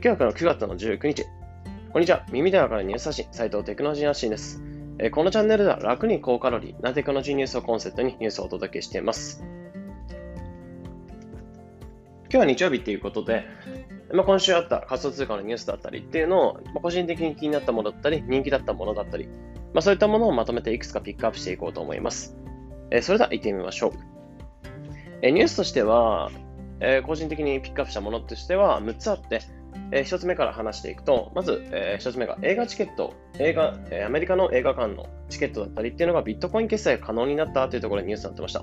[0.00, 1.24] 今日はこの9月の19日。
[1.92, 2.24] こんにちは。
[2.30, 4.62] 耳でわかるニュース発信、斉藤テクノロジー発信です。
[5.10, 9.42] このチャンネルでは楽に高カロリーなテクノロジーニュースをコンセプトにニュースをお届けしています。
[12.30, 13.44] 今日は日曜日ということで、
[14.12, 19.26] まあ、今週あった仮想通貨のニュースだったりっていうのを、まあ、個人的に気になったものだったり、人気だったものだったり、
[19.74, 22.36] まあ、そういったものをまとめていくつかピックアップしていこうと思います。
[22.92, 23.92] えそれでは行ってみましょう。
[25.22, 26.30] えニュースとしては、
[26.78, 29.40] え個人的にピックアップしたものとしては6つあって、
[29.90, 38.62] えー、1つ目から話していくと、まず、えー、1つ目が映画チケット、映画、えー、アメリカの映画館のチケットだったりっていうのがビットコイン決済が可能になったというところでニュースになってました。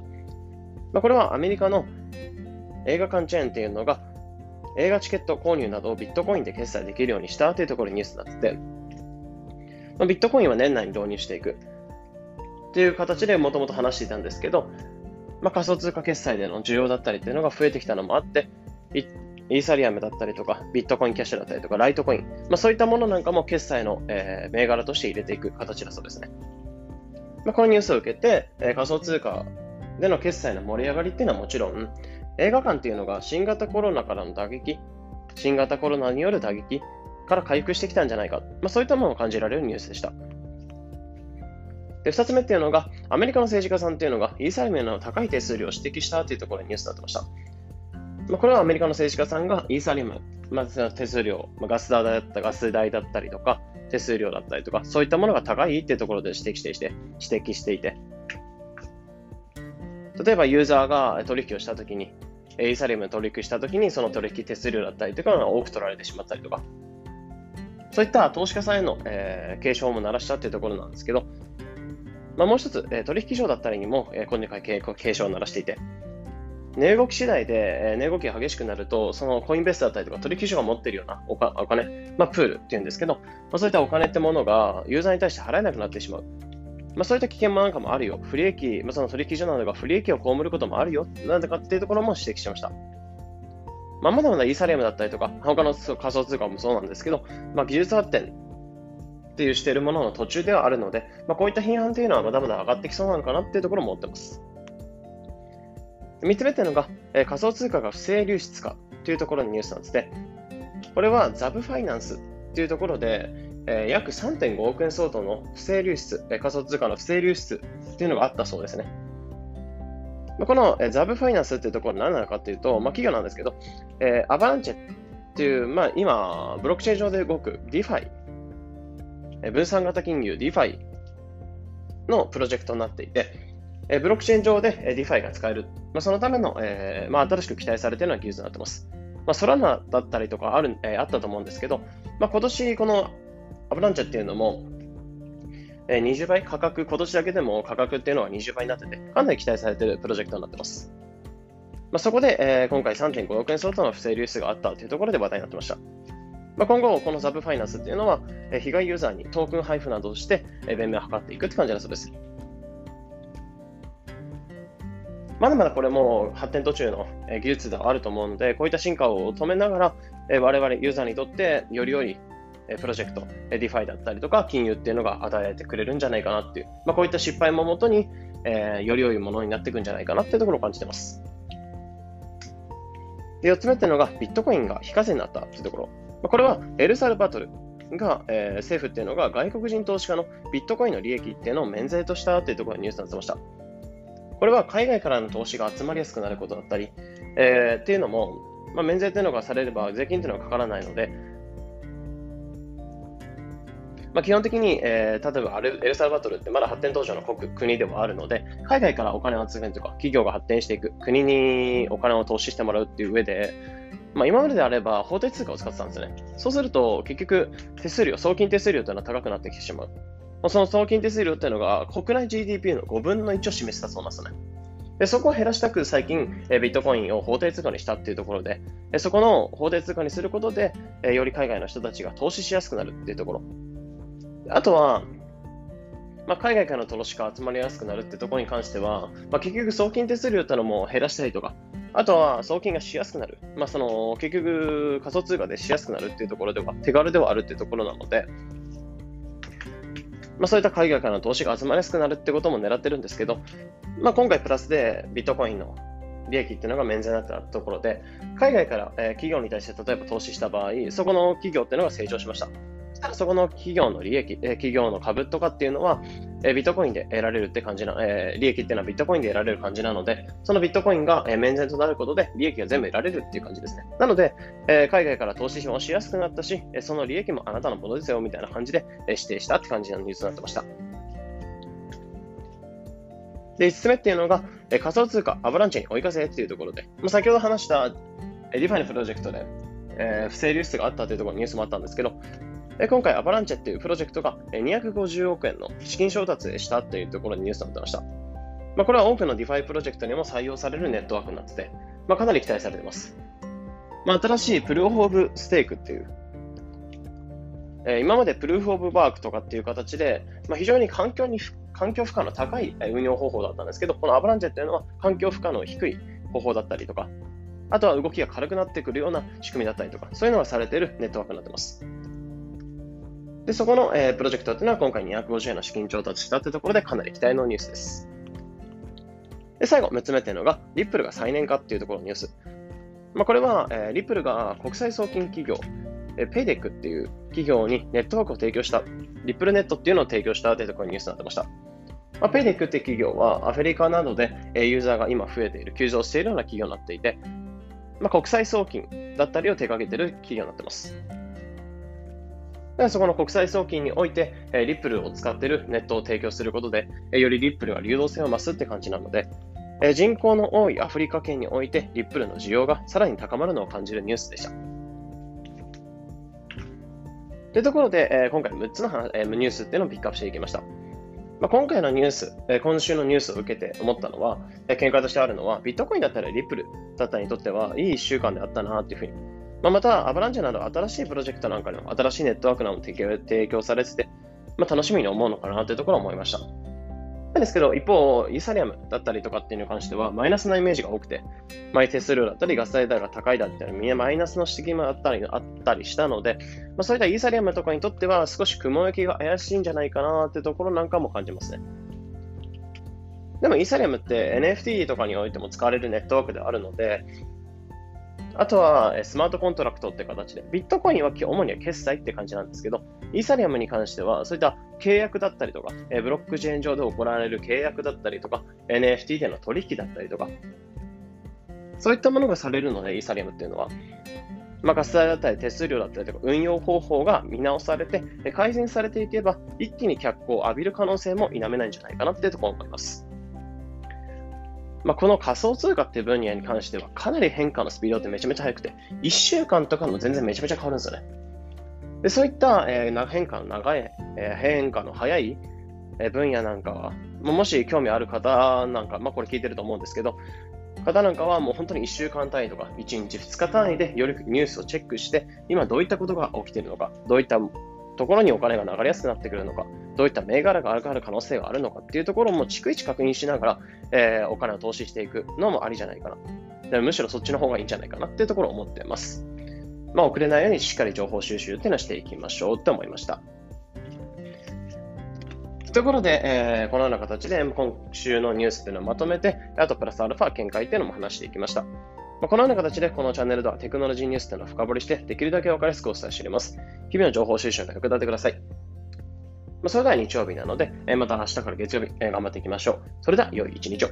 [0.94, 1.86] まあ、これはアメリカの
[2.86, 4.00] 映画館チェーンっていうのが
[4.78, 8.54] 映画チケット購入などをビットコインで決済できるようにしたというところでニュースになってて、
[9.98, 11.58] まあ、ビットコインは年内に導入していく
[12.72, 14.70] っていう形でもともと話していたんですけど、
[15.42, 18.50] まあ、仮想通貨決済での需要だったりっていうのが増えてきたのもあって、
[19.50, 26.30] イーサリアムだったりとか、ビットコインキャッシュだったりとか、ライトコイン、まあ、そういったものなんかも決済の、えー、銘柄として入れていく形だそうですね。
[27.46, 29.46] まあ、このニュースを受けて、えー、仮想通貨
[30.00, 31.90] での決済の盛り上がりっていうのはもちろん、
[32.38, 34.80] 映画館っていうのが新型コロナからの打撃、
[35.36, 36.82] 新型コロナによる打撃
[37.28, 40.12] から回復してきたんじゃないか、まあ、そういったものを感じられるニュースでした。
[42.04, 47.24] で、二つ目っていうのが、アメリカの政治家さんっていうのが、イーサリアムの高い手数料を指摘したというところでニュースになってました。
[48.30, 57.98] まあ、これはアメリカの政治家さんがイーサリアム、まあ、手数料、まあ、ガス代だったガス代だったりとか、手数料だったりとか、そういったものが高いっていうところで指摘していて、指摘していて、
[60.24, 62.14] 例えばユーザーが取引をしたときに、
[62.58, 66.62] イーサリアム取引したときに、その取引手数料だったりとかが多く取られてしまったりとか、
[67.92, 71.26] そういった投資家さんへの、えー、警鐘も鳴らしたっていうところなんですけど、
[72.38, 75.78] まあ、もう一つ、えー、取引所だったりにも、えー、今回警鐘を鳴らしていて、
[76.78, 83.22] 値動き次第で、え値動きが激しくなると、そのコインベースだったりとか取引所が持っているようなお金、まあ、プールっていうんですけど、ま
[83.54, 86.24] あ、そういったお金ってものがユーザーに対して払えなくなってしまう。
[86.96, 88.20] まあ、そういった危険もなんかもあるよ。
[88.22, 91.08] 不利益、まあ、その取引所などが不利益を被ることもあるよ。
[91.28, 92.72] なんでかっていうところも指摘しました。
[94.02, 98.34] まあ、まだまだイーサリアムだったりとか、他の仮想通貨もそうなんですけど、まあ、技術発展
[99.32, 104.42] っていうしているものの途中ではあるので、まあ、こういった批判というのはまだまだ上がってきそうなのかなっていうところも思ってます。
[106.26, 110.12] 3つ目っていうのが、えー、仮想通貨が不正流出かというところのニュースなんですね。
[110.94, 112.20] これはザブファイナンス
[112.54, 113.30] というところで、
[113.68, 117.62] えー、約3.5億円相当の不正流出、えー、仮想通貨の不正流出
[117.94, 118.86] っていうのがあったそうですね。
[120.46, 123.56] この、え、ザブファイナンスっていうところは何なのかっていうと、まあ、企業なんですけど、
[124.02, 124.78] えー、アバランチェっ
[125.36, 128.10] ていう、まあ、今、ブロックチェーン上で動く DeFi、
[129.44, 130.78] え、分散型金融 DeFi
[132.10, 133.45] のプロジェクトになっていて、
[133.90, 135.66] えブロックチェーン上で DeFi が使える。
[135.94, 138.88] まあ、そのための、えー、まあ、新しく期待されているような技術になっています。
[139.26, 141.82] まあ、ソラナだったりとかある、えー、あったと思うんですけど、
[142.20, 143.12] まあ、今年この
[143.70, 144.64] アブランチャっていうのも、
[145.88, 150.92] えー、20倍価格、今年だけでも価格っていうのは20倍になってて、かなり期待されているプロジェクトになっています。
[151.92, 155.78] まあ、そこで、えー、今回3.5億円相当の不正流出があったというところで話題になってました。
[156.58, 162.12] まあ、今後、このザブファイナンスっていうのは、えー、被害ユーザーにトークン配布などをして、えー、弁明を図っていくって感じだそうです。
[165.46, 169.94] まだまだこれも発展途中の技術ではあると思うので、こういった進化を止めなが
[170.28, 172.18] ら、我々ユーザーにとってより良い
[172.82, 178.10] プロジェクト、DeFi だったりとか金融っていうのが与えてくれるんじゃないかなっていう、まあ、こういった失敗ももとに、
[178.44, 181.22] えー、より良いものになっていくんじゃないかなっていうところを感じてます。
[183.44, 185.90] で、4つ目っていうのがビットコインが非課税になったっていうところ。
[186.28, 187.50] これはエルサルバトル
[187.92, 193.38] が、えー、政府っていうのが外国人投資家のビットコインの利益っていうのを免税としたっていうところがニュースになってました。
[194.40, 196.92] これは海外からの投資が集まりやすくなることだったり、
[197.38, 198.38] えー、っていうのも、
[198.76, 201.10] まあ、免税というのがされれば税金というのはかからないので、
[204.16, 213.54] まあ、基本的に、えー、例えばエルサルバトルってまだ発展途上の国国ではあるので、海外からお金を集めるとか、企業が発展していく、国にお金を投資してもらうっていう上で、
[214.14, 216.16] まあ、今までであれば法定通貨を使ってたんですね。
[216.38, 217.52] そうすると、結局、
[217.82, 219.90] 手数料、送金手数料というのは高くなってきてしまう。
[220.50, 224.32] その送金手数料っていうのが国内 GDP の5分の1を示したそうなんですね。
[225.00, 228.62] でそこを減らしたく最近、えビットコインを法定通貨にしたっていうところで、
[228.94, 230.72] えそこの法定通貨にすることで、
[231.04, 233.42] えより海外の人たちが投資しやすくなるっていうところ。
[234.50, 235.04] あとは、
[236.28, 241.54] まあ、海外からの投資家が集まりやすくなるってところに関しては、まあ、結局送金手数料ってのも減らしたりとか、
[241.94, 243.38] あとは送金がしやすくなる。
[243.58, 248.28] まあ、その結局仮想通貨でしやすくなるっていうところでは手軽ではあるっていうところなので、
[250.40, 253.40] まあ、そういった海外からの投資が集まりやすくなるってことも狙ってるんですけど、
[254.02, 255.76] まあ、今回プラスでビットコインの
[256.30, 258.02] 利益っていうのが免税になったところで、
[258.38, 262.50] 海外から、え企業に対して例えば投資した場合、そこの企業っていうのが成長しました。
[263.10, 266.02] そしたらそこの企業の利益、え企業の株とかっていうのは、
[266.44, 273.84] えビットコインで得られるって感じな、え利益っていうのはビットコインで得られる感じなので、そのビットコインが、え免税となることで利益が全部得られるっていう感じですね。
[274.00, 274.34] なので、
[274.68, 280.64] え海外から投資もしやすくなったし、その利益もあなたのものですよみたいな感じで、え指定したって感じのニュースになってました。
[283.58, 287.94] で、5つ目っていうのが、え仮想通貨アバランチェに追い風っていうところで、まあ、先ほど話した
[288.56, 289.46] え DeFi のプロジェクトで、
[289.98, 292.14] えー、不正流出があったというところにニュースもあったんですけど、
[292.78, 298.02] え今回アバランチェっていうプロジェクトが250億円の資金調達したというところにニュースになってました。
[298.76, 301.72] まあ、これは多くの DeFi プロジェクトにも採用されるネットワークになってて、
[302.08, 303.18] まあ、かなり期待されています。
[304.06, 306.08] まあ、新しい Proof of Stake っていう、
[307.88, 311.40] えー、今まで Proof of Work とかっていう形で、まあ、非常に環境に
[311.72, 315.98] 環境負荷の高い運用方法だったんですけど、このアバランチェっていうのは環境負荷の低い
[316.34, 317.08] 方法だったりとか、
[317.70, 321.86] あとは動きが軽くなってくるような仕組みだったりとか、そういうのがされているネットワークになってます。
[323.46, 328.10] で、そこの、えー、プロジェクトっていうのは今回250円の資金調達したってところでかなり期待のニュースです。
[329.60, 332.36] で、最後、6つ目っていうのが、リップルが再燃かっていうところのニュース。
[333.14, 335.60] まあ、これは、えー、リップルが国際送金企業、
[336.18, 338.84] えー、ペイデックっていう企業にネットワークを提供した、
[339.26, 341.44] リップルネットっていうのを提供したっていうところにニュースになってました。
[342.20, 347.20] まあ、ペイデックって企業はアフリカなどでえユーザーが今増えている、急増しているような企業になっていて、
[348.00, 350.96] まあ、国際送金だったりを手掛けている企業になってます。
[352.78, 359.30] でそこの国際送金において、えリップルを使っているネットを提供することで、えよりリップルが流動性を増すって感じなので、
[359.82, 364.52] え人口の多いアフリカ圏において、リップルの需要がさらに高まるのを感じるニュースでした。
[367.54, 370.62] というところで、え今回6つの話、えニュースっていうのをピックアップしていきました。
[371.40, 376.66] まあ、今回のニュース、え今週のニュースを受けて思ったのは、え見解としてあるのは、ビットコインだったりリップル
[376.98, 379.35] だったりにとっては、いい1週間であったなっていうふうに。
[379.66, 384.08] まあ、また、アバランチェなど新しいプロジェクトなんかにも、新しいネットワークなども提供されてて、
[384.58, 386.38] まあ、楽しみに思うのかなというところを思いました。
[386.38, 391.24] なんですけど、一方、イーサリアムだったりとかっていうのに関しては、マイナスなイメージが多くて、
[391.74, 396.38] マイ手数料だったり、ガス代が高いだったり、みんなマイナスの指摘もあったりあったりしたので、
[396.78, 401.60] まあ、そういったイーサリアムとかにとっては、少し雲行きが怪しいんじゃないかなってところなんかも感じますね。
[403.42, 407.04] でもイーサリアムって NFT とかにおいても使われるネットワークであるので、
[408.38, 412.84] あとはスマートコントラクトって形で、ビットコインは主には決済って感じなんですけど、
[413.14, 420.28] イーサリアムに関しては、そういった契約だったりとか、ブロックチェーン上で行われる契約だったりとか、NFT での取引だったりとか、
[421.80, 423.70] そういったものがされるので、イーサリアムっていうのは。
[424.64, 428.02] まあ、ガス代だったり手数料だったりとか運用方法が見直されて
[428.34, 433.05] 改善されていけば一気に脚光を浴びる可能性も否めないんじゃないかなっていうところ思います。
[434.86, 441.04] まあ、この仮想通貨っていう分野に関してはかなり変化のスピードってめちゃめちゃ速くて、1週間とかも全然めちゃめちゃ変わるんですよね。
[442.04, 445.38] でそういった、えー、変化の長い、えー、変化の早い、
[445.98, 446.94] え分野なんかは、
[447.24, 450.18] もし興味ある方なんか、まあ、これ聞いてると思うんですけど、
[450.86, 457.40] 方なんかはもう本当に1週間単位とか1日2日単位でよりニュースをチェックして、今どういったことが起きているのか、どういった
[457.96, 459.66] ところにお金が流れやすくなってくるのか、
[459.96, 463.60] どういった銘柄が上がる可能性があるのかっていうところも逐一確認しながら、
[463.92, 466.18] えー、お金を投資していくのもありじゃないかな。
[466.70, 469.26] でむしろそっちの方がいいんじゃないかなっていうところを思っています。
[469.94, 473.22] まあ、遅れないようにしっかり情報収集っていうのはしていきましょうって思いました。
[475.72, 481.66] とことで、えー、このような形で今週のニュースっていうのをまとめて、あとプラスアルファ見解っていうのも話していきました。
[482.26, 486.58] まあ、このような形でこのチャンネルではテクノロジーニュースというのを深掘りして、できるだけ分かりやすくお伝えしています。
[486.90, 488.34] 日々の情報収集に役立てください。
[488.34, 488.40] ま
[489.66, 492.82] あ、それでは日曜日なので、えまた明日から月曜日、え頑張っていきましょう。
[493.04, 493.90] それでは良い一日を。